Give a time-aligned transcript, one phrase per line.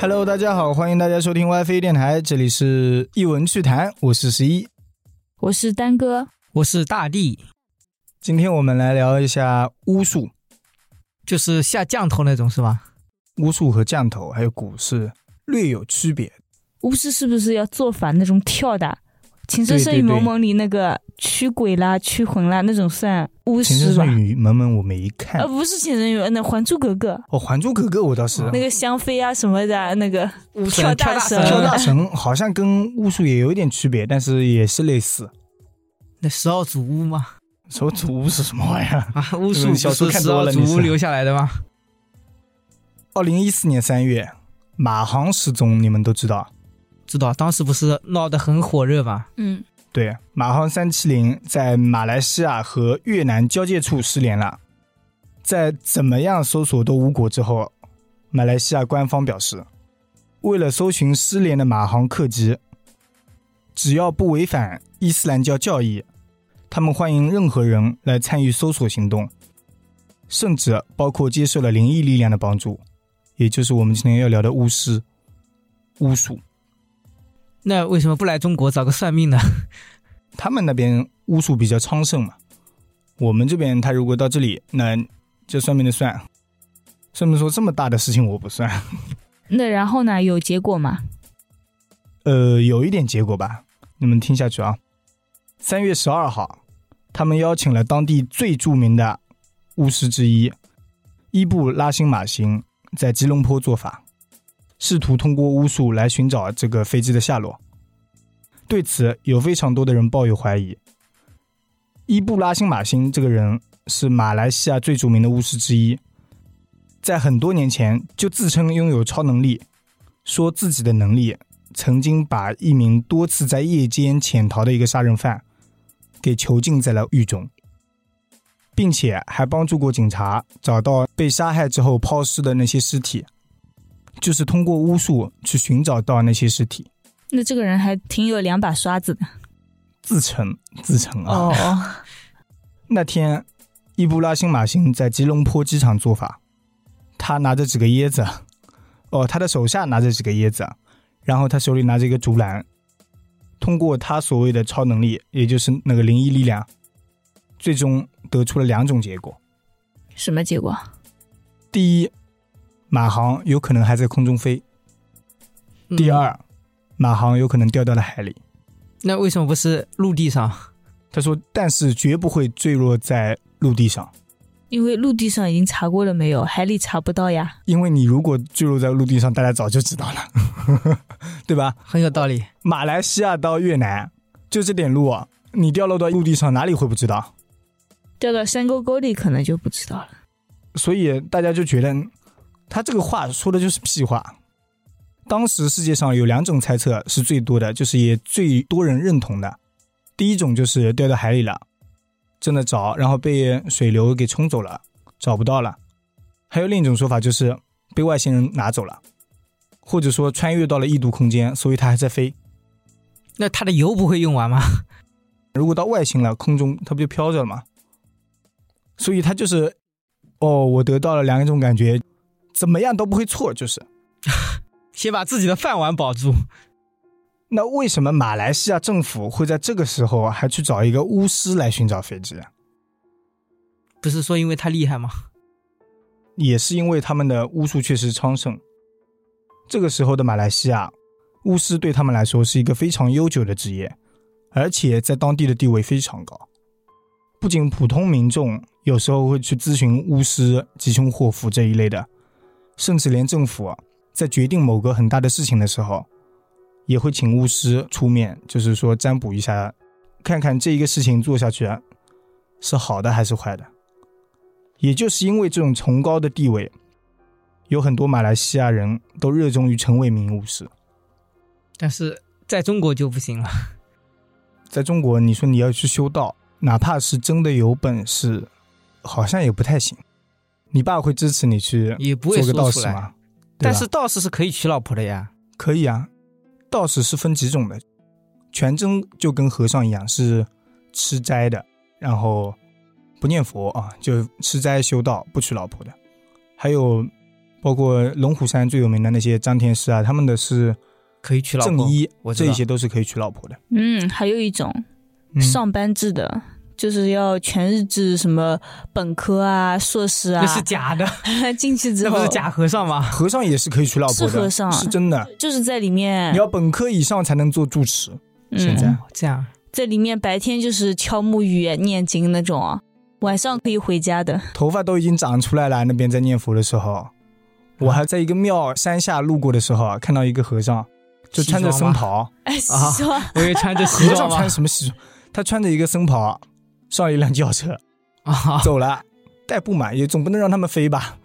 [0.00, 4.68] Hello，大家好，欢迎大家收听 WiFi 电台，这里是一文趣谈，我是十一，
[5.40, 7.40] 我是丹哥，我是大地。
[8.20, 10.30] 今天我们来聊一下巫术，
[11.26, 12.94] 就是下降头那种是吧？
[13.38, 15.10] 巫术和降头还有蛊是
[15.46, 16.32] 略有区别。
[16.82, 18.86] 巫师是不是要做反那种跳的？
[19.48, 23.74] 《情深深雨蒙蒙》里那个驱鬼啦、驱魂啦那种算巫师吧？
[23.78, 30.30] 《情深深雨蒙蒙》我没看，呃，不是《情深雨》，那《还珠格格》哦，《还珠格格》我倒是那个香妃啊什么的，那个
[30.70, 35.30] 跳大神，跳大神好像跟巫术也有点区别，但是也是类似。
[36.20, 37.26] 那十二祖巫吗？
[37.70, 39.30] 十二祖巫是什么玩意儿 啊？
[39.38, 41.48] 巫术小说看多了，祖巫留下来的吗？
[43.14, 44.28] 二零一四年三月，
[44.76, 46.48] 马航失踪，你们都知道。
[47.08, 49.26] 知道当时不是闹得很火热吗？
[49.36, 54.60] 嗯，对，马航三七零在马来西亚和越南交界处失联了，
[55.42, 57.72] 在怎么样搜索都无果之后，
[58.28, 59.64] 马来西亚官方表示，
[60.42, 62.58] 为了搜寻失联的马航客机，
[63.74, 66.04] 只要不违反伊斯兰教教义，
[66.68, 69.26] 他们欢迎任何人来参与搜索行动，
[70.28, 72.78] 甚至包括接受了灵异力量的帮助，
[73.36, 75.02] 也就是我们今天要聊的巫师、
[76.00, 76.38] 巫术。
[77.64, 79.38] 那为什么不来中国找个算命呢？
[80.36, 82.34] 他们那边巫术比较昌盛嘛。
[83.18, 84.96] 我们这边他如果到这里，那
[85.46, 86.20] 这算命的算。
[87.12, 88.70] 算命说这么大的事情我不算。
[89.48, 90.22] 那然后呢？
[90.22, 90.98] 有结果吗？
[92.24, 93.64] 呃，有一点结果吧。
[93.98, 94.76] 你们听下去啊。
[95.58, 96.60] 三月十二号，
[97.12, 99.18] 他们邀请了当地最著名的
[99.74, 100.52] 巫师之一
[101.32, 102.62] 伊布拉辛马辛
[102.96, 104.04] 在吉隆坡做法。
[104.78, 107.60] 试图通过巫术来寻找这个飞机的下落，
[108.66, 110.76] 对此有非常多的人抱有怀疑。
[112.06, 115.98] 伊布拉辛马辛这个人是马来西亚最著名的巫师之一，
[117.02, 119.60] 在很多年前就自称拥有超能力，
[120.24, 121.36] 说自己的能力
[121.74, 125.42] 曾经把一名多次在夜间潜逃的一个杀人犯
[126.22, 127.50] 给囚禁在了狱中，
[128.74, 133.26] 并且还帮助过警察找到被杀害之后抛尸的那些尸体。
[134.20, 136.90] 就是通过巫术去寻找到那些尸体，
[137.30, 139.26] 那这个人还挺有两把刷子的，
[140.02, 141.32] 自称自称啊。
[141.32, 141.82] 哦，
[142.88, 143.44] 那天
[143.96, 146.40] 伊布拉辛马辛在吉隆坡机场做法，
[147.16, 148.26] 他拿着几个椰子，
[149.10, 150.68] 哦，他的手下拿着几个椰子，
[151.22, 152.64] 然后他手里拿着一个竹篮，
[153.60, 156.66] 通过他所谓的超能力，也就是那个灵异力量，
[157.58, 159.40] 最终得出了两种结果。
[160.14, 160.76] 什么结果？
[161.70, 162.10] 第一。
[162.88, 164.62] 马航有可能还在空中飞。
[165.96, 166.38] 第二，
[166.96, 168.36] 马航有可能掉到了海里。
[169.02, 170.52] 那为什么不是陆地上？
[171.10, 174.10] 他说：“但是绝不会坠落在陆地上，
[174.68, 177.56] 因为陆地上已经查过了没有，海里查不到呀。
[177.64, 180.98] 因为你如果坠落在陆地上，大家早就知道了，
[181.46, 181.74] 对吧？
[181.82, 182.44] 很有道理。
[182.62, 184.10] 马来西亚到越南
[184.50, 185.14] 就这点路，
[185.52, 187.34] 你掉落到陆地上，哪里会不知道？
[188.18, 190.08] 掉到山沟沟里，可能就不知道了。
[190.74, 191.94] 所以大家就觉得。”
[192.68, 194.36] 他这个话说的就是屁话。
[195.26, 199.58] 当时世界上有两种猜测是最多的，就是也最多人认同的。
[200.16, 201.60] 第一种就是掉到海里了，
[202.40, 204.80] 正在找，然后被水流给冲走了，
[205.18, 205.76] 找不到了。
[206.48, 207.56] 还有另一种说法就是
[207.94, 209.02] 被外星人拿走了，
[209.80, 212.32] 或者说穿越到了异度空间，所以它还在飞。
[213.36, 214.62] 那它的油不会用完吗？
[215.52, 217.64] 如果到外星了，空中它不就飘着了吗？
[218.96, 219.76] 所以它就是，
[220.38, 222.00] 哦，我得到了两种感觉。
[222.58, 223.80] 怎么样都不会错，就是
[224.92, 226.34] 先把自己的饭碗保住。
[227.50, 232.36] 那为什么马来西亚政府会在这个时候还去找一个巫师来寻找飞机？
[234.02, 235.08] 不是说因为他厉害吗？
[236.36, 238.58] 也是因为他们的巫术确实昌盛。
[239.68, 240.90] 这个时候的马来西亚，
[241.44, 243.96] 巫师对他们来说是一个非常悠久的职业，
[244.50, 246.48] 而且在当地的地位非常高。
[247.40, 252.06] 不仅普通民众有时候会去咨询巫师吉凶祸福这一类的。
[252.78, 253.76] 甚至连政府
[254.14, 256.06] 在决定某个很大的事情的时候，
[256.86, 259.74] 也会请巫师出面，就是说占卜一下，
[260.24, 261.68] 看看这一个事情做下去
[262.60, 263.66] 是好的还是坏的。
[264.78, 266.70] 也就是因为这种崇高的地位，
[267.66, 270.68] 有很多马来西亚人都热衷于成为名巫师。
[271.76, 273.48] 但是在中国就不行了。
[274.68, 278.48] 在中国，你说你要去修道，哪怕是真的有本事，
[279.02, 279.98] 好像也不太行。
[280.70, 283.14] 你爸会支持你去也不会做个道士吗？
[283.58, 285.30] 但是道士是可以娶老婆的呀。
[285.56, 286.06] 可以啊，
[286.70, 287.78] 道士是分几种的，
[288.52, 290.46] 全真就跟和尚一样是
[290.92, 291.64] 吃斋的，
[291.98, 292.54] 然后
[293.20, 295.92] 不念佛啊，就吃斋修道不娶老婆的。
[296.56, 297.04] 还有
[297.60, 300.76] 包括龙虎山最有名的那些张天师啊，他们的是
[301.20, 303.56] 可以娶老婆，正一，我知道这一些都是可以娶老婆的。
[303.70, 304.72] 嗯，还有一种
[305.34, 306.40] 嗯、上班制的，
[306.78, 308.56] 就是要全日制，什么
[308.92, 311.04] 本科啊、硕士啊那，是假的，
[311.58, 313.02] 进去之后那不是假和尚吗？
[313.02, 315.26] 和尚也是可以娶老婆的，是和尚是真的。
[315.38, 318.12] 就是在里面你，要本科以上才能做住持。
[318.56, 322.80] 现在这样，在里面白天就是敲木鱼、念经那种啊，
[323.22, 324.40] 晚上可以回家的。
[324.54, 327.08] 头发都已经长出来了，那边在念佛的时候，
[327.80, 330.86] 我还在一个庙山下路过的时候啊，看到一个和尚，
[331.32, 333.30] 就穿着僧袍，哎，啊是吧？
[333.34, 334.48] 我以为穿着西装和尚穿？
[334.48, 334.98] 什么西装？
[335.30, 336.40] 他穿着一个僧袍，
[336.88, 337.76] 上了一辆轿车
[338.24, 339.02] 啊， 走了，
[339.46, 341.18] 带不满，也总不能让他们飞吧。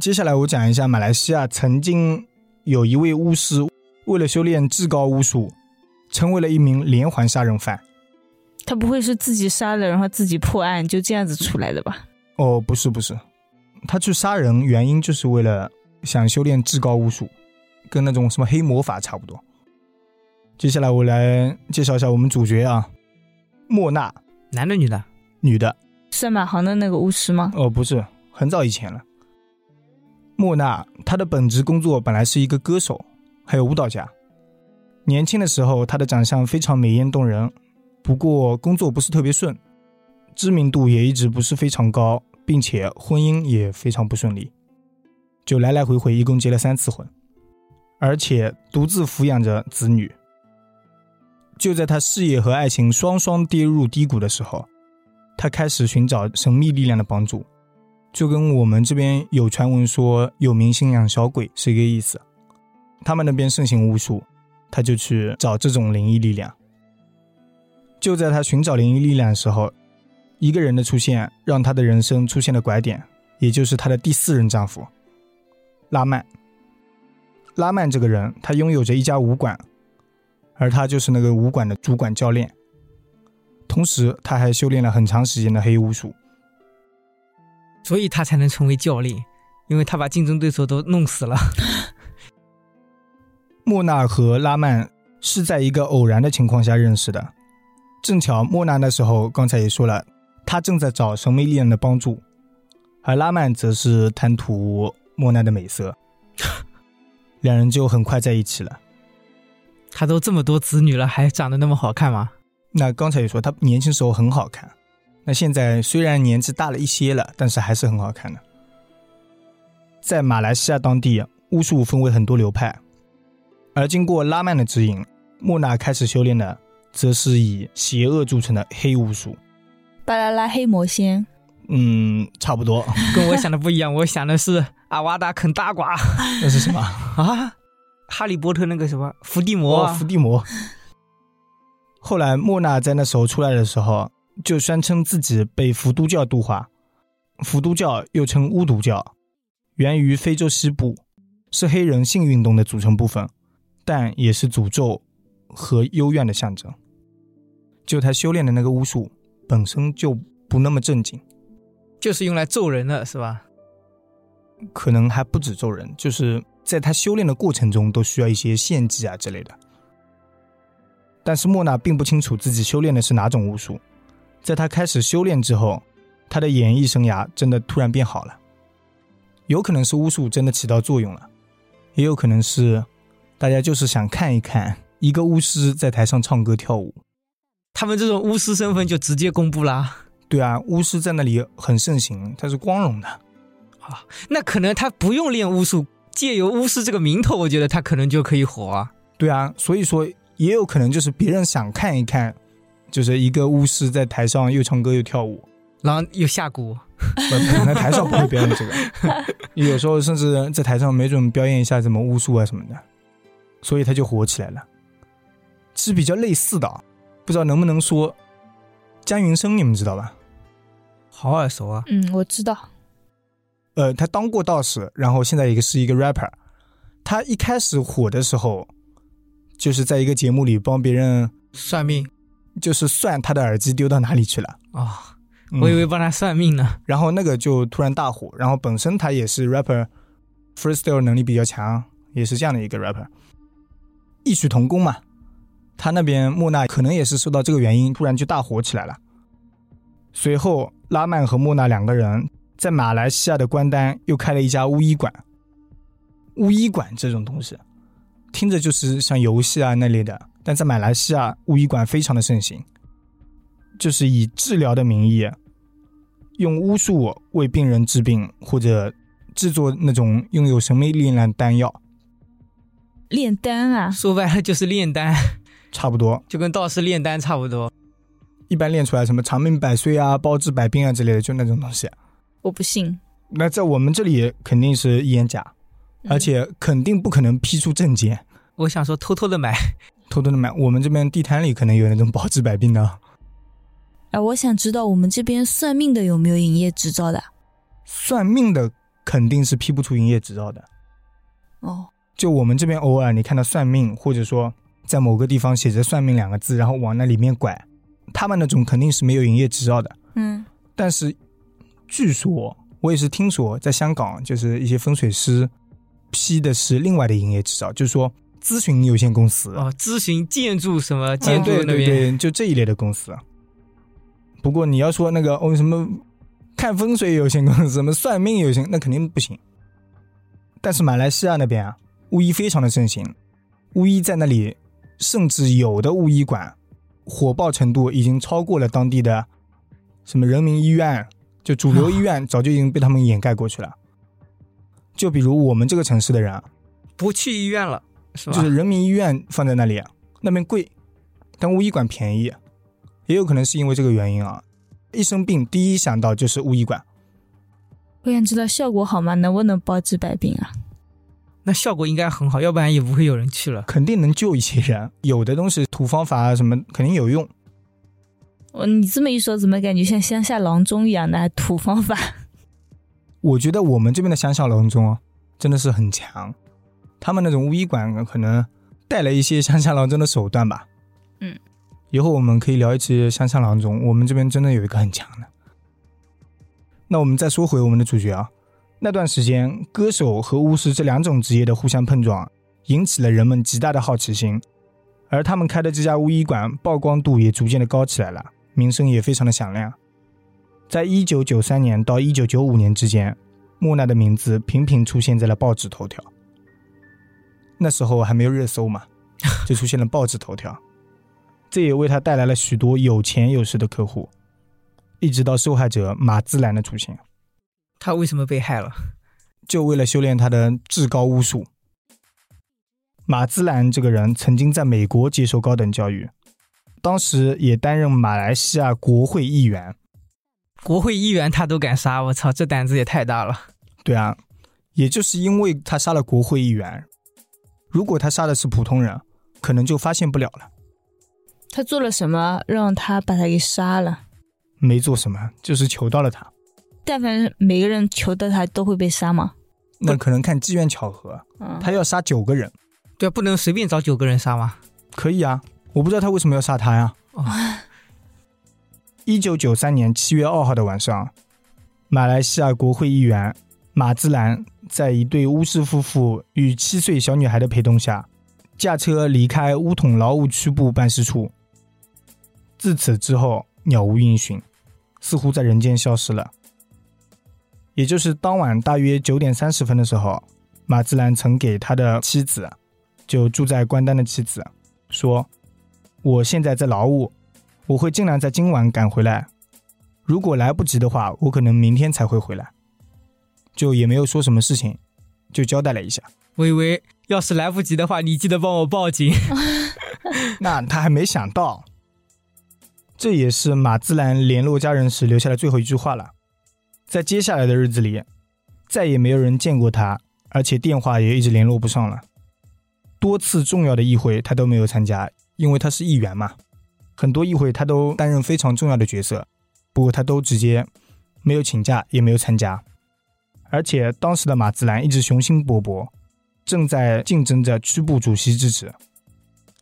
[0.00, 2.26] 接下来我讲一下马来西亚曾经
[2.64, 3.56] 有一位巫师，
[4.04, 5.52] 为了修炼至高巫术，
[6.10, 7.80] 成为了一名连环杀人犯。
[8.64, 12.06] 他不会是自己杀了，然后自己破案，就这样子出来的吧？
[12.36, 13.18] 哦，不是不是，
[13.88, 15.68] 他去杀人原因就是为了
[16.04, 17.28] 想修炼至高巫术，
[17.90, 19.42] 跟那种什么黑魔法差不多。
[20.58, 22.88] 接下来我来介绍一下我们主角啊，
[23.68, 24.12] 莫娜，
[24.50, 25.04] 男的女的？
[25.40, 25.76] 女的，
[26.10, 27.52] 是马行的那个巫师吗？
[27.54, 29.02] 哦，不是，很早以前了。
[30.36, 32.98] 莫娜她的本职工作本来是一个歌手，
[33.44, 34.08] 还有舞蹈家。
[35.04, 37.52] 年轻的时候，她的长相非常美艳动人，
[38.02, 39.54] 不过工作不是特别顺，
[40.34, 44.50] 知名度也一直不是非常高，并且婚姻也非常不顺利，
[45.44, 47.06] 就来来回回一共结了三次婚，
[48.00, 50.10] 而且独自抚养着子女。
[51.58, 54.66] 就在她事业和爱情双双跌入低谷的时候，
[55.36, 57.44] 她开始寻找神秘力量的帮助，
[58.12, 62.20] 就跟我们这边有传闻说有明星养小鬼是一个意思。
[63.04, 64.22] 他们那边盛行巫术，
[64.70, 66.52] 他就去找这种灵异力量。
[68.00, 69.72] 就在他寻找灵异力量的时候，
[70.38, 73.02] 一个人的出现让他的人生出现了拐点，
[73.40, 74.86] 也就是他的第四任丈夫
[75.90, 76.24] 拉曼。
[77.56, 79.58] 拉曼这个人，他拥有着一家武馆，
[80.58, 82.52] 而他就是那个武馆的主管教练。
[83.66, 86.14] 同时，他还修炼了很长时间的黑巫术。
[87.84, 89.16] 所以他才能成为教练，
[89.68, 91.36] 因为他把竞争对手都弄死了。
[93.64, 94.90] 莫娜和拉曼
[95.20, 97.32] 是在一个偶然的情况下认识的，
[98.02, 100.04] 正巧莫娜那时候刚才也说了，
[100.44, 102.22] 她正在找神秘力量的帮助，
[103.02, 105.96] 而拉曼则是贪图莫娜的美色，
[107.40, 108.78] 两人就很快在一起了。
[109.92, 112.30] 他都这么多子女了，还长得那么好看吗？
[112.72, 114.70] 那刚才也说他年轻时候很好看，
[115.24, 118.40] 那现在虽然年纪大了一些了，但是还是很好看的。
[120.00, 122.78] 在马来西亚当地，巫术分为很多流派，
[123.74, 125.04] 而经过拉曼的指引，
[125.38, 126.58] 莫娜开始修炼的，
[126.92, 129.36] 则是以邪恶著称的黑巫术。
[130.04, 131.26] 巴啦啦黑魔仙，
[131.68, 132.86] 嗯，差不多。
[133.14, 135.94] 跟我想的不一样，我想的是阿瓦达啃大瓜
[136.40, 136.80] 那是什么？
[137.16, 137.52] 啊，
[138.08, 140.42] 哈利波特那个什么伏地魔伏地魔。
[142.00, 144.10] 后来莫娜在那时候出来的时候，
[144.44, 146.68] 就宣称自己被伏都教度化。
[147.44, 149.14] 伏都教又称巫毒教，
[149.76, 150.96] 源于非洲西部，
[151.52, 153.28] 是黑人性运动的组成部分，
[153.84, 155.00] 但也是诅咒
[155.48, 156.72] 和幽怨的象征。
[157.86, 159.08] 就他修炼的那个巫术
[159.48, 160.18] 本身就
[160.48, 161.20] 不那么正经，
[162.00, 163.42] 就是用来咒人的，是吧？
[164.72, 169.58] 可能还不止咒人，就是在他修炼的过程中都需要一些献祭啊之类的。
[171.24, 173.80] 但是莫娜并不清楚自己修炼的是哪种巫术，
[174.42, 175.82] 在他开始修炼之后，
[176.28, 178.38] 他的演艺生涯真的突然变好了。
[179.46, 181.30] 有可能是巫术真的起到作用了，
[181.94, 182.84] 也有可能是
[183.38, 186.94] 大家就是想看一看一个巫师在台上唱歌跳舞。
[187.72, 190.04] 他们这种巫师身份就直接公布啦。
[190.28, 193.08] 对啊，巫师在那里很盛行，他是光荣的。
[193.08, 195.86] 啊那可能他不用练巫术，
[196.18, 198.90] 借由巫师这个名头，我觉得他可能就可以火啊。
[199.16, 200.04] 对啊，所以说
[200.36, 202.34] 也有可能就是别人想看一看，
[202.90, 205.48] 就是一个巫师在台上又唱歌又跳舞，
[205.80, 206.76] 然后又下蛊，
[207.30, 212.76] 可能台上不会表演这个， 有时候甚至在台上没准表演一下什么巫术啊什么的，
[213.62, 214.64] 所以他就火起来了。
[215.76, 216.82] 是比较类似的啊，
[217.24, 218.12] 不知道能不能说
[219.04, 220.12] 江云生，你们知道吧？
[221.10, 221.84] 好耳熟啊。
[221.86, 222.58] 嗯，我知道。
[223.78, 226.28] 呃，他当过道士，然后现在也是一个 rapper。
[227.04, 228.66] 他一开始火的时候，
[229.56, 232.04] 就是在一个节目里帮别人，算命
[232.60, 234.58] 就是算他的耳机丢到哪里去了。
[234.72, 235.16] 啊、
[235.52, 236.74] 嗯我以为帮他算命呢。
[236.86, 243.06] 然后那个就突然大火，然后本身他也是 rapper，freestyle 能力比较强，也是这样的一个 rapper，
[244.24, 244.96] 异曲同工嘛。
[245.76, 248.96] 他那边莫娜可能也是受到这个原因，突然就大火起来了。
[250.12, 255.10] 随后，拉曼和莫娜两个人在马来西亚的关丹又开了一家巫医馆。
[256.34, 257.56] 巫医馆这种东西，
[258.32, 262.62] 听着就是像游戏啊那类的，但在马来西亚巫医馆非常的盛行，
[263.78, 265.28] 就是以治疗的名义，
[266.38, 268.92] 用巫术为病人治病，或者
[269.34, 271.80] 制作那种拥有神秘力量的丹药。
[273.08, 275.14] 炼丹啊，说白了就是炼丹，
[275.72, 277.72] 差不多就跟道士炼丹差不多。
[278.48, 281.88] 一般炼出来什么长命百岁啊、包治百病啊之类的，就那种东西。
[282.42, 282.98] 我不信。
[283.30, 285.44] 那在我们这里肯定是烟假，
[286.08, 288.18] 而且肯定不可能批出证件。
[288.56, 289.54] 我想说偷偷的买，
[290.08, 290.50] 偷偷的买。
[290.52, 292.98] 我们这边地摊里可能有那种包治百病的。
[294.10, 297.22] 哎，我想知道我们这边算命的有没有营业执照的？
[297.84, 298.70] 算命的
[299.04, 300.64] 肯定是批不出营业执照的。
[301.60, 301.86] 哦。
[302.16, 304.52] 就我们这边偶尔你看到算命，或者说
[304.84, 307.56] 在某个地方写着“算命”两个字，然后往那里面拐，
[308.12, 309.96] 他们那种肯定是没有营业执照的。
[310.16, 310.44] 嗯。
[310.74, 311.14] 但是，
[311.88, 315.48] 据说我也是听说，在香港就是一些风水师
[316.10, 323.12] 批的是另外的营业执照，就是说咨询有限公司哦，咨询建筑什么建筑那边就这一类的公司。
[324.42, 325.88] 不过你要说那个哦什么
[326.56, 329.36] 看风水有限公司，什么算命有限，那肯定不行。
[330.60, 331.76] 但是马来西亚那边啊。
[332.10, 333.04] 巫医非常的盛行，
[333.74, 334.56] 巫医在那里，
[334.96, 336.50] 甚至有的巫医馆
[337.04, 339.22] 火爆程度已经超过了当地的
[340.06, 341.06] 什么人民医院，
[341.42, 343.76] 就主流医院早就已经被他们掩盖过去了。
[344.94, 346.42] 就比如我们这个城市的人，
[346.96, 347.82] 不去医院了，
[348.14, 348.36] 是吧？
[348.36, 349.82] 就是人民医院放在那里，
[350.20, 350.70] 那边贵，
[351.38, 352.32] 但巫医馆便宜，
[353.06, 354.42] 也有可能是因为这个原因啊。
[354.92, 356.82] 一生病，第一想到就是巫医馆。
[358.02, 359.14] 我想知道效果好吗？
[359.14, 360.50] 能不能包治百病啊？
[361.44, 363.62] 那效果应该很好，要不然也不会有人去了。
[363.62, 367.28] 肯定能救一些人，有的东西土方法啊什么肯定有用。
[368.58, 371.96] 哦，你这么一说，怎么感觉像乡下郎中一样的土方法？
[373.20, 374.98] 我觉得我们这边的乡下郎中啊
[375.38, 376.34] 真的是很强，
[376.98, 378.44] 他们那种巫医馆可能
[378.88, 380.66] 带了一些乡下郎中的手段吧。
[381.20, 381.38] 嗯，
[381.90, 385.26] 以后我们可以聊一期乡下郎中，我们这边真的有一个很强的。
[386.88, 388.28] 那我们再说回我们的主角啊。
[388.80, 392.28] 那段时间，歌手和巫师这两种职业的互相碰撞，
[392.66, 394.40] 引起了人们极大的好奇心，
[395.10, 398.24] 而他们开的这家巫医馆曝光度也逐渐的高起来了，
[398.58, 399.72] 名声也非常的响亮。
[400.68, 403.16] 在一九九三年到一九九五年之间，
[403.60, 406.02] 莫奈的名字频频出现在了报纸头条。
[407.56, 408.82] 那时候还没有热搜嘛，
[409.46, 410.58] 就出现了报纸头条，
[411.48, 414.10] 这也为他带来了许多有钱有势的客户，
[414.98, 416.98] 一直到受害者马兹兰的出现。
[417.78, 418.72] 他为什么被害了？
[419.46, 421.46] 就为了修炼他的至高巫术。
[423.06, 426.10] 马兹兰这个人曾经在美国接受高等教育，
[426.82, 429.74] 当时也担任马来西亚国会议员。
[430.62, 433.40] 国会议员他都敢杀，我操，这胆子也太大了。
[433.84, 434.16] 对啊，
[434.74, 436.84] 也就是因为他杀了国会议员，
[437.70, 439.00] 如果他杀的是普通人，
[439.40, 440.50] 可能就发现不了了。
[441.50, 444.00] 他做了什么让他把他给杀了？
[444.58, 446.26] 没做什么，就是求到了他。
[446.84, 449.34] 但凡每个人求到他都会被杀吗？
[449.80, 451.20] 那可能看机缘巧合。
[451.60, 452.52] 他要杀九个人，
[452.98, 454.56] 对，不能随便找九个人杀吗？
[454.96, 455.40] 可以啊，
[455.78, 456.92] 我不知道他为什么要杀他呀。
[459.06, 461.08] 一九九三年七月二号的晚上，
[461.88, 463.34] 马来西亚国会议员
[463.74, 468.08] 马兹兰在一对巫师夫妇与七岁小女孩的陪同下，
[468.56, 471.30] 驾车离开乌统劳务区部办事处。
[472.58, 474.42] 自此之后，杳无音讯，
[475.00, 476.32] 似乎在人间消失了。
[477.74, 480.20] 也就是当晚大约九点三十分的时候，
[480.66, 482.50] 马兹兰曾给他的妻子，
[483.06, 484.44] 就住在关丹的妻子，
[484.90, 485.24] 说
[486.08, 487.12] ：“我现在在劳务，
[487.66, 489.26] 我会尽量在今晚赶回来。
[490.04, 492.48] 如果来不及的话，我可能明天才会回来。”
[493.54, 494.78] 就也没有说什么事情，
[495.32, 496.02] 就交代了一下。
[496.36, 499.12] 微微要是来不及的话，你记得帮我报警。
[500.40, 501.64] 那他还没想到，
[502.96, 506.12] 这也是马自兰联络家人时留下的最后一句话了。
[506.86, 508.02] 在接下来的日子里，
[508.66, 510.00] 再也没有人见过他，
[510.30, 512.00] 而且电话也一直联络不上了。
[512.98, 516.34] 多次重要的议会他都没有参加，因为他是议员嘛。
[516.94, 519.26] 很多议会他都担任非常重要的角色，
[519.72, 520.66] 不过他都直接
[521.22, 522.62] 没有请假，也没有参加。
[523.50, 525.88] 而且当时的马自兰一直雄心勃勃，
[526.44, 528.70] 正在竞争着区部主席之职。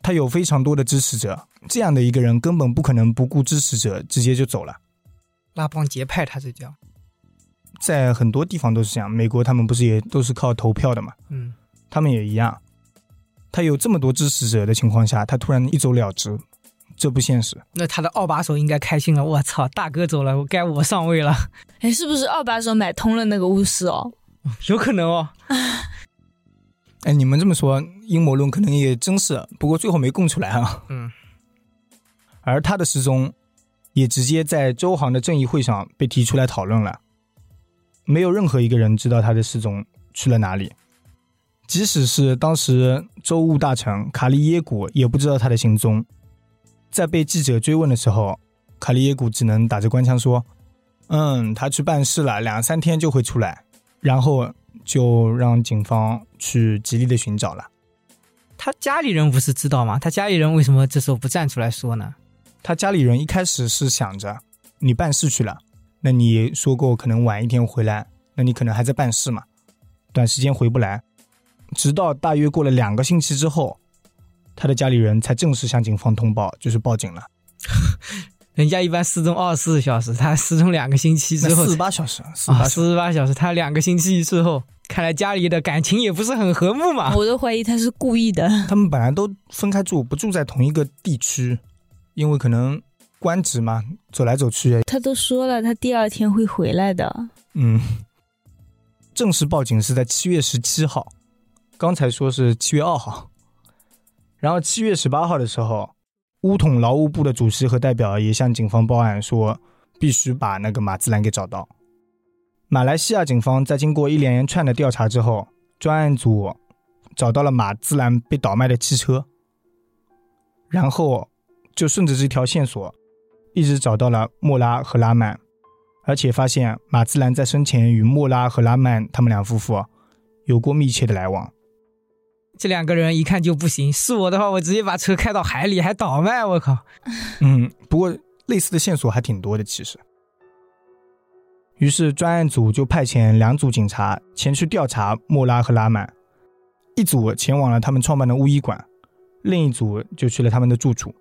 [0.01, 4.75] 他有非常多的支持者，这样的一个人根本不可能不顾支持者直接就走了。
[5.53, 6.73] 拉帮结派，他这叫。
[7.79, 11.13] 在很多地方都是这样，美国他们不是也都是靠投票的嘛？
[11.29, 11.53] 嗯，
[11.89, 12.59] 他们也一样。
[13.51, 16.37] 他有这么多支持者的情况下，他突然一走了之，
[16.95, 17.59] 这不现实。
[17.73, 21.35] 那他的二把手应该开心了，我操，大哥走了，该我上位了。
[21.79, 24.11] 哎，是不是二把手买通了那个巫师哦？
[24.67, 25.29] 有可能哦。
[27.03, 30.83] 哎，你们这么说，阴谋论可能也真是，不过最后没供出来啊。
[30.89, 31.11] 嗯。
[32.41, 33.33] 而他的失踪，
[33.93, 36.99] 也直接在周航的正义会上被提出来讨论了。
[38.05, 40.71] 没有任何一个人知道他的失踪去了哪里，
[41.67, 46.03] 即使是当时州务大臣卡利耶古也不知道他的行踪。
[46.89, 48.39] 在被记者追问的时候，
[48.79, 50.43] 卡利耶古只能打着官腔说
[51.07, 53.63] ：“嗯，他去办事了，两三天就会出来。”
[53.99, 54.53] 然后
[54.85, 57.67] 就让警方去极力的寻找了。
[58.57, 59.99] 他家里人不是知道吗？
[59.99, 62.15] 他家里人为什么这时候不站出来说呢？
[62.63, 64.39] 他家里人一开始是想着，
[64.79, 65.57] 你办事去了，
[65.99, 69.43] 那你说过可能晚一天回来，那你可能还在办事嘛，
[70.13, 71.01] 短时间回不来。
[71.75, 73.79] 直到大约过了两个星期之后，
[74.55, 77.23] 他的家里人才正式向警方通报，就是报警了。
[78.55, 87.15] 人家一般失踪二十四小时，他失踪两个星期之后，四十八小时，四十八小时，他两个星期之后，看来家里的感情也不是很和睦嘛。
[87.15, 88.49] 我都怀疑他是故意的。
[88.67, 91.59] 他们本来都分开住，不住在同一个地区，
[92.15, 92.81] 因为可能
[93.19, 94.81] 官职嘛，走来走去。
[94.87, 97.29] 他都说了，他第二天会回来的。
[97.53, 97.79] 嗯，
[99.13, 101.11] 正式报警是在七月十七号，
[101.79, 103.29] 刚才说是七月二号，
[104.37, 105.95] 然后七月十八号的时候。
[106.41, 109.59] 乌统劳务部的主席和代表也向警方报案说，
[109.99, 111.67] 必须把那个马兹兰给找到。
[112.67, 115.47] 马来西亚警方在经过一连串的调查之后，
[115.79, 116.55] 专案组
[117.15, 119.25] 找到了马兹兰被倒卖的汽车，
[120.69, 121.27] 然后
[121.75, 122.93] 就顺着这条线索，
[123.55, 125.37] 一直找到了莫拉和拉曼，
[126.05, 129.83] 而且发现马兹兰在生前与莫拉和拉曼他们两夫妇
[130.45, 131.51] 有过密切的来往。
[132.57, 136.77] 这两个人一看就不行，是我的话，我直接把车开到海里，还倒卖，我靠！
[137.41, 138.15] 嗯，不过
[138.47, 139.99] 类似的线索还挺多的，其实。
[141.77, 146.11] 于是专案组就派遣两组警察前去调查莫拉和拉曼，
[146.95, 148.83] 一组前往了他们创办的巫医馆，
[149.43, 151.13] 另一组就去了他们的住处。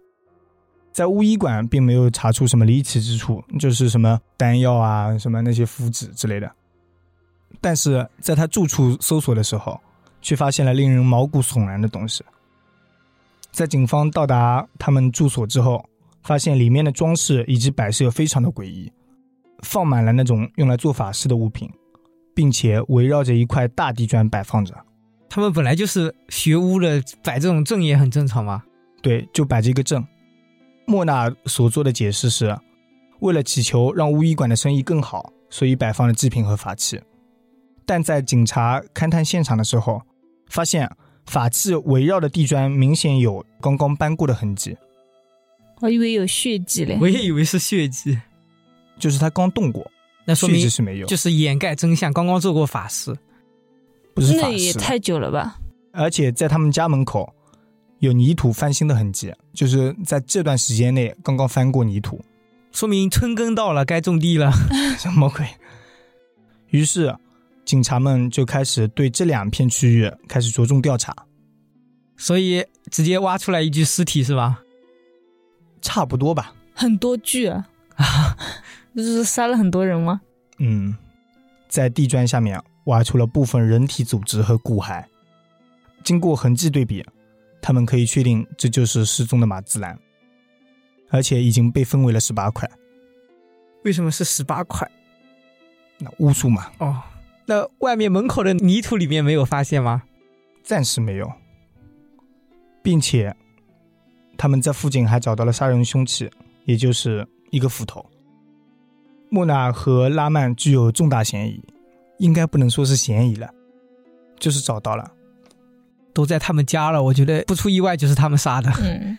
[0.92, 6.50] 在巫医馆并没有查出什么离奇之处，就是什么丹药啊、什么那些符纸之类的。
[7.60, 9.78] 但是在他住处搜索的时候，
[10.20, 12.24] 却发现了令人毛骨悚然的东西。
[13.50, 15.84] 在警方到达他们住所之后，
[16.22, 18.92] 发现里面的装饰以及摆设非常的诡异，
[19.62, 21.70] 放满了那种用来做法事的物品，
[22.34, 24.74] 并且围绕着一块大地砖摆放着。
[25.28, 28.62] 他们本来就是学巫的，摆这种阵也很正常嘛？
[29.02, 30.04] 对，就摆着一个阵。
[30.86, 32.56] 莫娜所做的解释是，
[33.20, 37.00] 为了祈求让巫医馆的生意更好，所以摆放了祭品和法器。
[37.86, 40.02] 但在警察勘探现场的时候，
[40.48, 40.90] 发现
[41.24, 44.76] 法器围绕的地砖明显有刚刚搬过的痕迹，
[45.80, 48.18] 我以为有血迹嘞，我也以为是血迹，
[48.98, 49.88] 就是他刚动过，
[50.24, 53.16] 那说明是没有，就是掩盖真相，刚刚做过法事，
[54.14, 55.58] 不是法事，那也太久了吧？
[55.92, 57.32] 而且在他们家门口
[58.00, 62.20] 有泥土翻新的痕迹，就是在这段时间内刚刚翻过泥土，
[62.72, 64.50] 说明春耕到了，该种地了，
[64.98, 65.46] 什么鬼？
[66.70, 67.14] 于是。
[67.66, 71.12] 警察们就开始对这两片区域开始着重调查，
[72.16, 74.62] 所以直接挖出来一具尸体是吧？
[75.82, 76.54] 差不多吧。
[76.72, 77.66] 很多具啊，
[78.94, 80.20] 不是杀了很多人吗？
[80.58, 80.96] 嗯，
[81.68, 85.04] 在地砖下面挖出了部分人体组织和骨骸，
[86.04, 87.04] 经过痕迹对比，
[87.60, 89.98] 他们可以确定这就是失踪的马自兰，
[91.10, 92.70] 而且已经被分为了十八块。
[93.82, 94.88] 为什么是十八块？
[95.98, 96.70] 那巫术嘛。
[96.78, 97.02] 哦。
[97.46, 100.02] 那外面门口的泥土里面没有发现吗？
[100.62, 101.32] 暂时没有，
[102.82, 103.34] 并且
[104.36, 106.28] 他们在附近还找到了杀人凶器，
[106.64, 108.04] 也就是一个斧头。
[109.28, 111.62] 莫娜和拉曼具有重大嫌疑，
[112.18, 113.48] 应该不能说是嫌疑了，
[114.40, 115.08] 就是找到了，
[116.12, 117.00] 都在他们家了。
[117.00, 118.70] 我觉得不出意外就是他们杀的。
[118.82, 119.16] 嗯。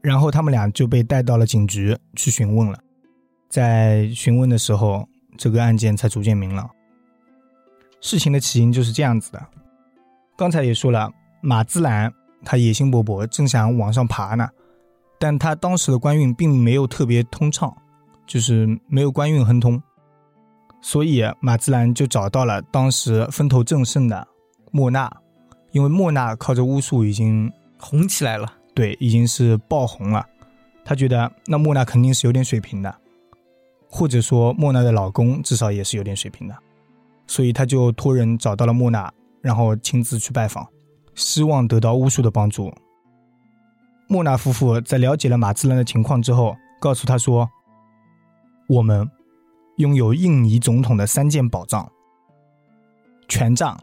[0.00, 2.78] 然后他们俩就被带到了警局去询问了，
[3.48, 6.68] 在询问的时候，这个案件才逐渐明朗。
[8.02, 9.46] 事情的起因就是这样子的，
[10.36, 11.10] 刚才也说了，
[11.40, 12.12] 马兹兰
[12.44, 14.48] 他野心勃勃，正想往上爬呢，
[15.20, 17.72] 但他当时的官运并没有特别通畅，
[18.26, 19.80] 就是没有官运亨通，
[20.80, 24.26] 所以马兹兰就找到了当时风头正盛的
[24.72, 25.08] 莫娜，
[25.70, 30.26] 因为莫娜靠着巫术已经红起来了，对，已经是爆红了，
[30.84, 32.92] 他觉得那莫娜肯定是有点水平的，
[33.88, 36.56] 或者说莫娜的老公至少也是有点水平的。
[37.26, 40.66] 所以他就托人找到了莫娜，然后亲自去拜访，
[41.14, 42.72] 希望得到巫术的帮助。
[44.08, 47.48] 莫娜夫妇在了解了马自兰的情况之后，告诉他说
[48.68, 49.08] ：“我们
[49.76, 51.90] 拥有印尼总统的三件宝藏——
[53.28, 53.78] 权杖、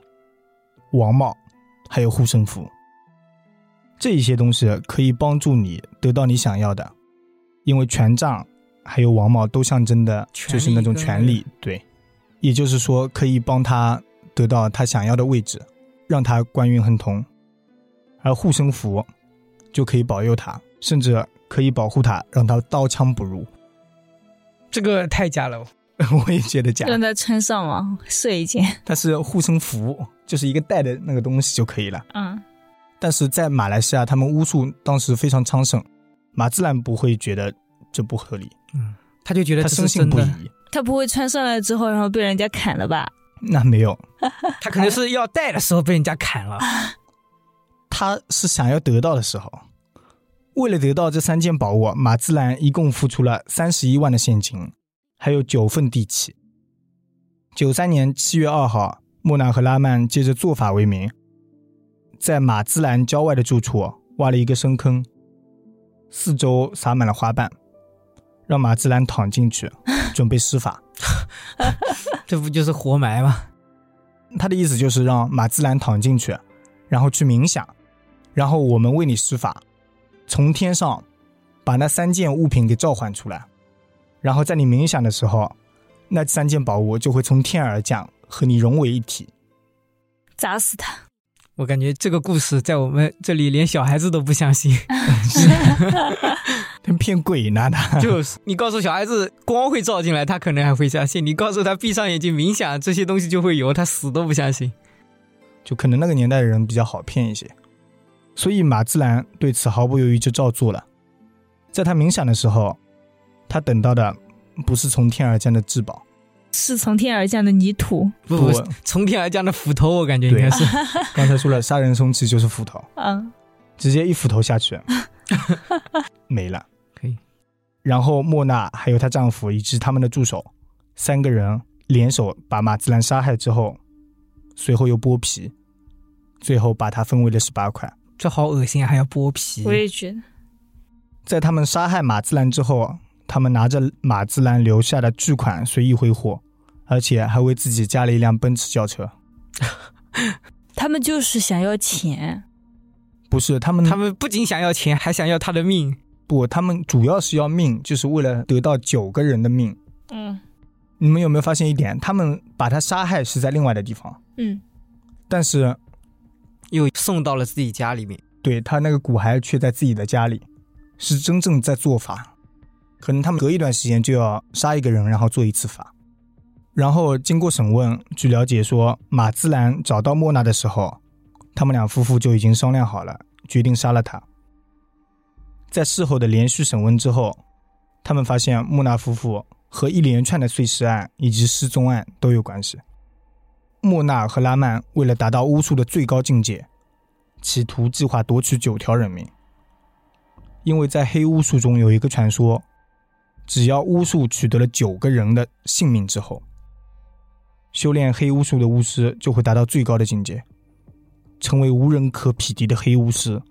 [0.93, 1.35] 王帽，
[1.89, 2.69] 还有护身符。
[3.97, 6.89] 这一些东西可以帮助你得到你想要的，
[7.63, 8.45] 因为权杖
[8.85, 11.81] 还有王帽都象征的就是那种权力，对，
[12.39, 14.01] 也就是说可以帮他
[14.33, 15.61] 得到他想要的位置，
[16.07, 17.23] 让他官运亨通。
[18.21, 19.05] 而护身符。”
[19.71, 23.45] 就可以保佑他，甚至可以保护他，让他刀枪不入。
[24.71, 25.63] 这个太假了，
[26.25, 26.87] 我也觉得假。
[26.87, 27.99] 让他穿上吗？
[28.07, 28.65] 射一件。
[28.83, 32.03] 它是护身符，就是一个带的那个东西就可以了。
[32.15, 32.41] 嗯。
[32.97, 35.81] 但是在马来西亚，他们巫术当时非常昌盛，
[36.33, 37.53] 马自然不会觉得
[37.91, 38.49] 这不合理。
[38.73, 38.95] 嗯。
[39.23, 40.49] 他就觉得他深信不疑。
[40.71, 43.07] 他不会穿上来之后，然后被人家砍了吧？
[43.41, 43.97] 那没有。
[44.61, 46.59] 他可能是要戴的时候被人家砍了。
[47.89, 49.51] 他是想要得到的时候，
[50.55, 54.73] 为了得到这三件宝物，马自然一共付出了三十一万的现金，
[55.17, 56.35] 还有九份地契。
[57.55, 61.09] 九三年七月二号，莫娜和拉曼借着做法为名，
[62.19, 65.03] 在马自兰郊外的住处挖了一个深坑，
[66.09, 67.49] 四周撒满了花瓣，
[68.47, 69.71] 让马自兰躺进去，
[70.19, 70.83] 准备施法。
[72.27, 73.41] 这不就是活埋吗？
[74.37, 76.37] 他的意思就是让马自兰躺进去，
[76.89, 77.65] 然后去冥想。
[78.33, 79.55] 然后我们为你施法，
[80.27, 81.01] 从天上
[81.63, 83.41] 把那三件物品给召唤出来，
[84.19, 85.49] 然后在你冥想的时候，
[86.09, 89.25] 那三件宝物就会从天而降，和你融为一体，
[90.35, 91.08] 砸死他！
[91.59, 94.73] 我感觉这个故事在我们这里连小孩子都不相信，
[96.81, 97.69] 他骗鬼呢！
[97.69, 104.71] 他就是你告诉小孩子光会照进来，他可能还会相信；你告诉他闭上眼睛冥想，这些东西就会有，他死都不相信。
[105.65, 107.45] 就可能那个年代的人比较好骗一些。
[108.35, 110.81] 所以马自兰对此毫不犹豫就照做了。
[111.73, 112.77] 在他冥想的时候，
[113.49, 114.15] 他等到的
[114.65, 116.01] 不是从天而降的至宝，
[116.51, 118.11] 是从天而降的泥土。
[118.25, 120.63] 不不，从天而降的斧头，我感觉应该是。
[121.13, 122.83] 刚才说了，杀人凶器就是斧头。
[122.95, 123.31] 嗯，
[123.77, 124.79] 直接一斧头下去，
[126.27, 126.65] 没了。
[126.93, 127.17] 可以。
[127.81, 130.43] 然后莫娜还有她丈夫以及他们的助手
[130.95, 133.77] 三个人联手把马自兰杀害之后，
[134.55, 135.51] 随后又剥皮，
[136.39, 137.91] 最后把它分为了十八块。
[138.17, 138.87] 这好恶心啊！
[138.87, 139.63] 还要剥皮。
[139.65, 140.21] 我也觉得，
[141.25, 142.97] 在他们杀害马自兰之后，
[143.29, 146.41] 他们拿着马自兰留下的巨款随意挥霍，
[146.85, 149.11] 而且还为自己加了一辆奔驰轿车。
[150.75, 152.43] 他们就是想要钱，
[153.29, 153.85] 不是他们？
[153.85, 155.95] 他们不仅想要钱，还想要他的命。
[156.25, 159.77] 不，他们主要是要命，就是为了得到九个人的命。
[160.09, 160.39] 嗯，
[160.97, 161.99] 你们有没有发现一点？
[161.99, 164.21] 他们把他杀害是在另外的地方。
[164.37, 164.59] 嗯，
[165.27, 165.77] 但是。
[166.71, 170.39] 又送到了自己家里面，对他那个骨骸却在自己的家里，
[170.99, 172.35] 是真正在做法。
[172.99, 175.93] 可能他们隔一段时间就要杀一个人，然后做一次法。
[176.73, 181.01] 然后经过审问，据了解说，马兹兰找到莫娜的时候，
[181.55, 184.21] 他们两夫妇就已经商量好了，决定杀了他。
[185.69, 187.37] 在事后的连续审问之后，
[188.03, 192.79] 他们发现莫娜夫妇和一连串的碎尸案以及失踪案都有关系。
[193.81, 196.65] 莫纳和拉曼为了达到巫术的最高境界，
[197.41, 199.27] 企图计划夺取九条人命。
[200.63, 202.61] 因为在黑巫术中有一个传说，
[203.49, 206.43] 只要巫术取得了九个人的性命之后，
[207.73, 210.43] 修炼黑巫术的巫师就会达到最高的境界，
[211.39, 213.41] 成为无人可匹敌的黑巫师。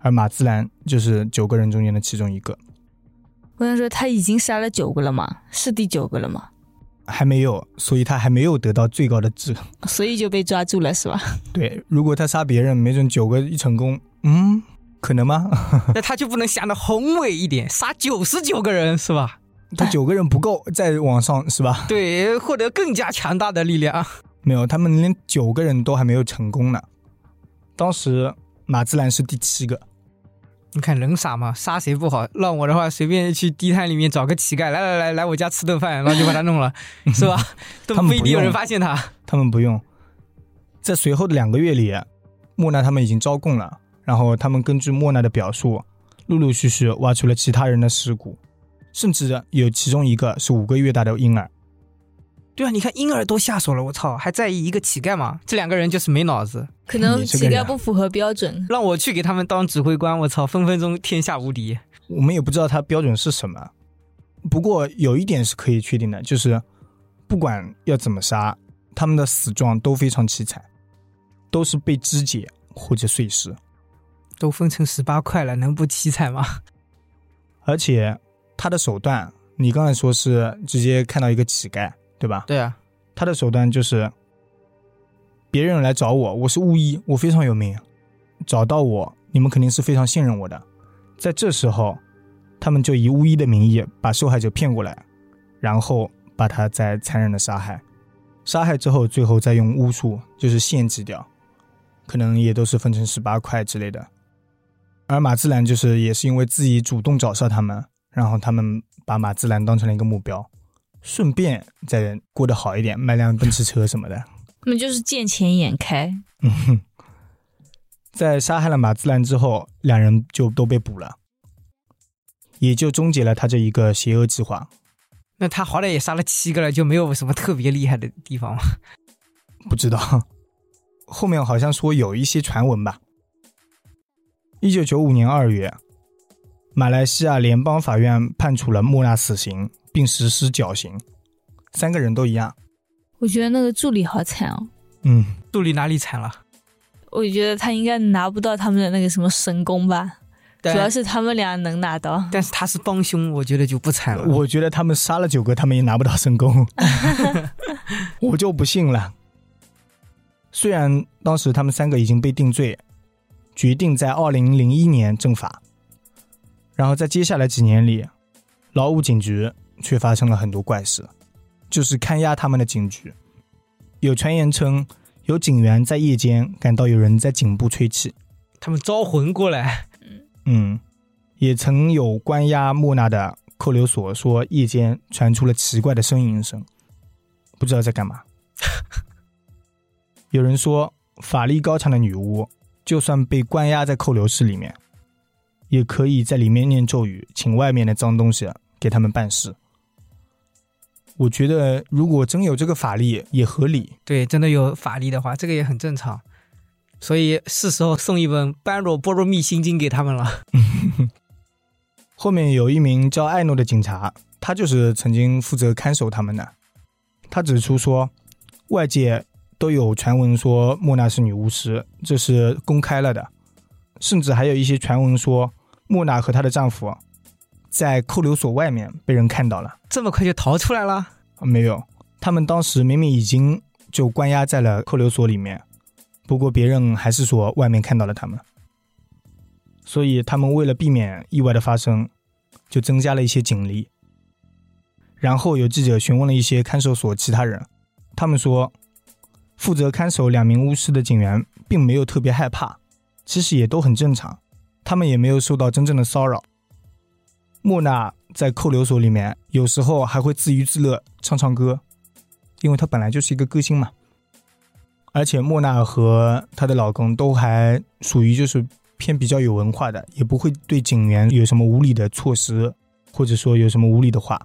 [0.00, 2.58] 而马自兰就是九个人中间的其中一个。
[3.58, 5.42] 我想说，他已经杀了九个了吗？
[5.52, 6.48] 是第九个了吗？
[7.06, 9.54] 还没有，所以他还没有得到最高的智，
[9.86, 11.20] 所以就被抓住了，是吧？
[11.52, 14.60] 对，如果他杀别人，没准九个一成功，嗯，
[15.00, 15.50] 可能吗？
[15.94, 19.38] 那他就不能想的宏伟一点，杀九十九个人，是吧？
[19.76, 21.84] 他九个人不够，再往上，是吧？
[21.88, 24.04] 对，获得更加强大的力量。
[24.42, 26.80] 没有，他们连九个人都还没有成功呢。
[27.76, 28.34] 当时
[28.66, 29.80] 马自兰是第七个。
[30.72, 32.28] 你看人傻吗，杀谁不好？
[32.32, 36.72] 让我的话，随便去地摊里面找个乞丐，来来来，来我家吃顿饭，然后就把他弄了，
[37.12, 37.36] 是吧？
[37.86, 38.96] 都不一定有人发现他。
[39.26, 39.80] 他们不用。
[40.80, 41.92] 在随后的两个月里，
[42.54, 43.78] 莫奈他们已经招供了，
[44.10, 45.80] 然后他们根据莫奈的表述，
[46.26, 48.36] 陆陆续续挖出了其他人的尸骨，
[48.92, 51.48] 甚至有其中一个是五个月大的婴儿。
[52.56, 55.38] 对啊，你看婴儿都下手了，我操，还在意一个乞丐吗？
[55.46, 58.66] 这两个人就是没脑子，可能乞丐不符合标准。
[58.68, 61.78] 让我去给他们当指挥官，我操，分分钟天下无敌。
[62.08, 63.64] 我们也不知道他标准是什么，
[64.50, 66.60] 不过有一点是可以确定的，就是
[67.28, 68.58] 不管要怎么杀，
[68.92, 70.60] 他们的死状都非常凄惨，
[71.48, 72.44] 都是被肢解
[72.74, 73.54] 或者碎尸。
[74.40, 76.42] 都分成十八块了，能不凄惨吗？
[77.66, 78.18] 而且
[78.56, 82.44] 他的手段，你刚才说是直接看到一个乞丐，对吧？
[82.46, 82.74] 对啊，
[83.14, 84.10] 他的手段就是
[85.50, 87.78] 别人来找我，我是巫医，我非常有名，
[88.46, 90.60] 找到我，你们肯定是非常信任我的。
[91.18, 91.96] 在这时候，
[92.58, 94.96] 他们就以巫医的名义把受害者骗过来，
[95.60, 97.78] 然后把他再残忍的杀害。
[98.46, 101.24] 杀害之后，最后再用巫术就是献祭掉，
[102.06, 104.04] 可能也都是分成十八块之类的。
[105.10, 110.48] 而马自兰就是也是因为自己主动找上他们，然后他们把马自兰当成了一个目标，
[111.02, 114.14] 顺便再过得好一点，买辆奔驰车什么的。
[114.60, 116.14] 他们就是见钱眼开。
[116.42, 116.80] 嗯哼，
[118.12, 121.16] 在杀害了马自兰之后，两人就都被捕了，
[122.60, 124.68] 也就终结了他这一个邪恶计划。
[125.38, 128.62] 那他好歹也杀了七个了，就没有什么特别厉害的地方吗？
[129.68, 130.28] 不知道，
[131.08, 133.00] 后面好像说有一些传闻吧。
[134.60, 135.72] 一九九五年二月，
[136.74, 141.00] 马来西亚联邦法院判处了莫娜死刑，并实施绞刑，
[141.72, 142.54] 三个人都一样。
[143.20, 144.68] 我觉得那个助理好惨哦。
[145.04, 146.30] 嗯，助理哪里惨了？
[147.10, 150.18] 我觉得他应该拿不到他们的那个什么神功吧。
[150.62, 154.24] 主要是他们俩能拿到，但是他是帮凶，我觉得就不惨了。
[154.28, 156.66] 我觉得他们杀了九个，他们也拿不到神功，
[158.20, 159.14] 我就不信了。
[160.52, 162.78] 虽然当时他们三个已经被定罪，
[163.54, 165.60] 决定在二零零一年正法，
[166.74, 168.06] 然后在接下来几年里，
[168.72, 171.08] 劳务警局却发生了很多怪事，
[171.68, 173.12] 就是看押他们的警局。
[174.00, 174.86] 有传言称，
[175.24, 178.14] 有警员在夜间感到有人在颈部吹气，
[178.58, 179.86] 他们招魂过来。
[180.46, 180.80] 嗯，
[181.36, 186.64] 也曾有关押莫娜的扣留所说，夜间传出了奇怪的呻吟声，
[187.58, 188.22] 不知道在干嘛。
[190.30, 192.48] 有人说，法力高强的女巫，
[192.90, 194.74] 就算被关押在扣留室里面，
[195.68, 198.50] 也可以在里面念咒语，请外面的脏东西
[198.80, 199.54] 给他们办事。
[201.16, 203.92] 我觉得，如果真有这个法力，也合理。
[204.04, 206.20] 对，真的有法力的话，这个也很正常。
[206.98, 210.42] 所以是时候送一本《般若波罗蜜心经》给他们了。
[212.16, 216.54] 后面有一名叫艾诺的警察，他就是曾经负责看守他们的。
[217.30, 218.10] 他指出说，
[218.70, 219.24] 外界
[219.60, 223.28] 都有传闻说莫娜是女巫师，这是公开了的。
[224.00, 225.52] 甚至还有一些传闻说，
[225.86, 226.96] 莫娜和她的丈夫
[227.68, 229.76] 在扣留所外面被人看到了。
[229.90, 231.06] 这么快就逃出来了？
[231.42, 231.84] 没有，
[232.18, 233.60] 他们当时明明已经
[233.92, 235.60] 就关押在了扣留所里面。
[236.26, 238.40] 不过别人还是说外面看到了他们，
[239.84, 242.08] 所以他们为了避免意外的发生，
[242.70, 243.90] 就增加了一些警力。
[245.16, 247.62] 然后有记者询问了一些看守所其他人，
[248.16, 248.72] 他们说，
[249.60, 252.78] 负责看守两名巫师的警员并没有特别害怕，
[253.26, 254.38] 其实也都很正常，
[254.82, 256.42] 他们也没有受到真正的骚扰。
[257.60, 261.78] 莫娜在扣留所里面有时候还会自娱自乐唱唱歌，
[262.62, 263.90] 因为她本来就是一个歌星嘛。
[265.12, 272.72] 而且莫娜和她的老公都还属于就是偏比较有文化的，也不会对警员有什么无理的措施，
[273.12, 274.40] 或者说有什么无理的话。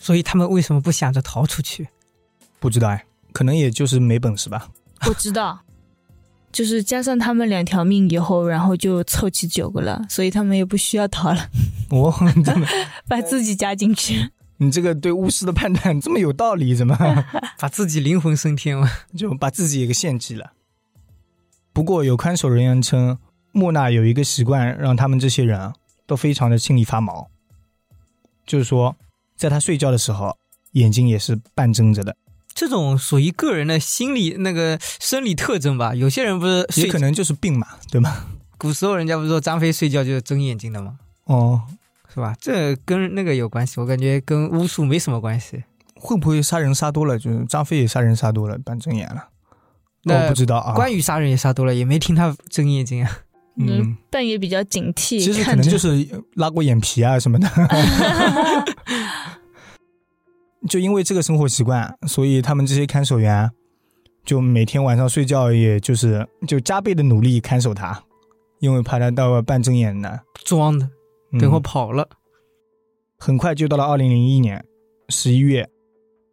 [0.00, 1.86] 所以他们为什么不想着逃出去？
[2.58, 4.68] 不知道哎，可能也就是没本事吧。
[5.06, 5.60] 我知道，
[6.50, 11.50] 就是加上他们两条命以后，然后就凑齐九个了，所以他们也不需要逃了。
[11.90, 12.12] 哦，
[13.08, 14.30] 把自己加进去。
[14.60, 16.96] 你这个对巫师的判断这么有道理，怎么
[17.60, 18.88] 把自己灵魂升天了？
[19.16, 20.52] 就把自己也给献祭了。
[21.72, 23.16] 不过有看守人员称，
[23.52, 25.72] 莫娜有一个习惯，让他们这些人
[26.06, 27.30] 都非常的心里发毛。
[28.44, 28.96] 就是说，
[29.36, 30.36] 在他睡觉的时候，
[30.72, 32.16] 眼睛也是半睁着的。
[32.54, 35.94] 这种属于个人的心理那个生理特征吧？
[35.94, 38.26] 有些人不是也可能就是病嘛，对吗？
[38.56, 40.98] 古时候人家不是说张飞睡觉就是睁眼睛的吗？
[41.24, 41.62] 哦。
[42.12, 42.34] 是吧？
[42.40, 45.62] 这跟那个有关系，我感觉跟巫术没什么关系。
[45.94, 49.28] 会不会杀人杀多了，就是张飞也杀人杀多了，半睁眼了？
[50.04, 50.72] 那我不知道啊。
[50.72, 53.18] 关羽杀人也杀多了，也没听他睁眼睛啊。
[53.56, 55.20] 嗯，但也比较警惕。
[55.20, 57.46] 其实可能就是拉过眼皮啊什么的。
[60.66, 63.50] 就因为这个生活习惯，所以他们这些看守员
[64.24, 68.02] 就每天晚上睡觉，也就是就加倍的努力看守他，
[68.58, 70.18] 因为怕他到了半睁眼呢。
[70.44, 70.88] 装的。
[71.38, 72.08] 等会跑了，
[73.18, 74.64] 很快就到了二零零一年
[75.10, 75.68] 十一月，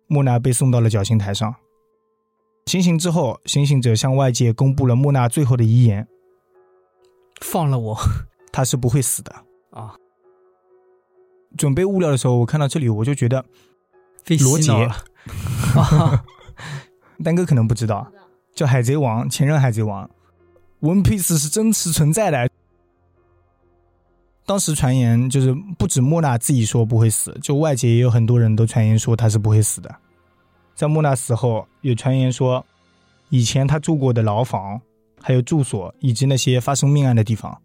[0.07, 1.53] 莫娜被送到了绞刑台上。
[2.65, 6.07] 行刑之后，行刑者向外界公布了莫娜最后的遗言
[7.43, 7.97] ：“放了我，
[8.53, 9.35] 他是不会死的。”
[9.71, 9.93] 啊！
[11.57, 13.43] 准备物料的时候，我看到这里，我就觉得
[14.41, 14.71] 罗杰。
[14.71, 16.23] 啊，
[17.23, 18.07] 丹哥可能不知道，
[18.53, 20.09] 叫海贼王，前任海贼王
[20.81, 22.49] ，One Piece 是真实存在的。
[24.45, 29.93] 当时传言就是不止莫娜自己说不会死，就外界也有很多人都传言说他是不会死的。
[30.75, 32.63] 在莫娜死后，有传言说，
[33.29, 34.79] 以前他住过的牢房、
[35.19, 37.59] 还有住所以及那些发生命案的地方，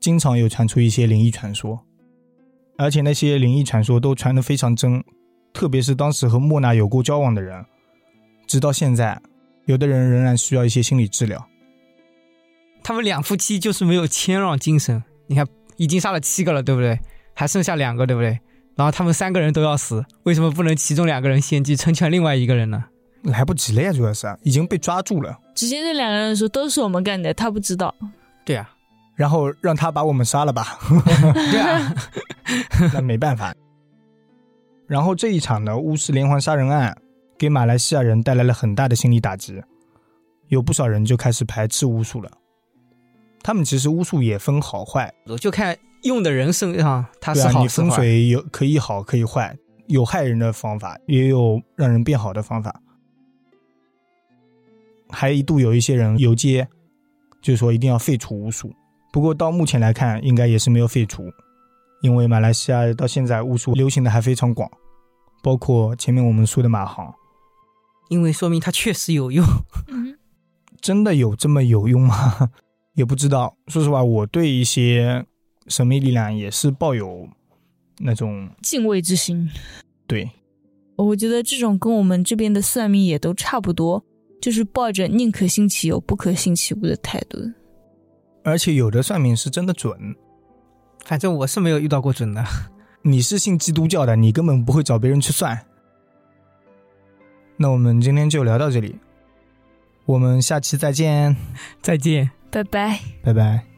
[0.00, 1.80] 经常有传出一些灵异传说，
[2.76, 5.04] 而且那些灵异传说都传得非常真，
[5.56, 7.64] 特别是当时和莫娜有过交往的人，
[8.46, 9.18] 直到现在，
[9.64, 11.48] 有的人仍然需要一些心理治疗。
[12.82, 15.46] 他们两夫妻就是没有谦让精神，你看。
[15.78, 16.98] 已经杀了七个了，对不对？
[17.34, 18.40] 还剩下两个，对不对？
[18.76, 22.82] 然后他们三个人都要死，为什么不能其中两个人献祭成全另外一个人呢？
[23.24, 25.38] 来不及了呀，主要是已经被抓住了。
[25.54, 27.94] 直接这两个人说都是我们干的，他不知道。
[28.46, 28.70] 对啊，
[29.16, 30.78] 然后让他把我们杀了吧。
[31.52, 31.94] 对啊，
[32.94, 33.54] 那没办法。
[34.86, 36.96] 然后这一场的巫师连环杀人案
[37.36, 39.62] 给马来西亚人带来了很大的心理打击，
[40.48, 42.30] 有不少人就开始排斥巫术了。
[43.42, 47.88] 他们其实巫术也分好坏，就看用的人身上他是好是坏。
[47.88, 52.80] 风水有可以好可以坏，有害人的方法，也有让人变好的方法。
[55.08, 56.66] 还一度有一些人游街，
[57.40, 58.72] 就是说一定要废除巫术。
[59.12, 61.30] 不过到目前来看，应该也是没有废除，
[62.02, 64.70] 因为马来西亚到现在巫术流行的还非常广，
[65.42, 67.14] 包括前面我们说的马航，
[68.08, 69.44] 因为说明它确实有用。
[70.80, 72.50] 真的有这么有用吗？
[72.94, 75.26] 也不知道，说实话，我对一些
[75.66, 77.28] 神秘力量也是抱有
[77.98, 79.50] 那种敬畏之心。
[80.06, 80.30] 对，
[80.96, 84.04] 我觉得这种跟我们这边的算命也都差不多，
[84.40, 87.38] 就是抱着宁可信其有，不可信其无的态度。
[88.44, 90.14] 而且有的算命是真的准，
[91.04, 92.44] 反正我是没有遇到过准的。
[93.02, 95.66] 你是信基督教的，你根本不会找别人去算。
[97.56, 98.98] 那我们今天就聊到这里，
[100.04, 101.36] 我们下期再见，
[101.80, 102.30] 再见。
[102.50, 103.75] 拜拜，拜拜。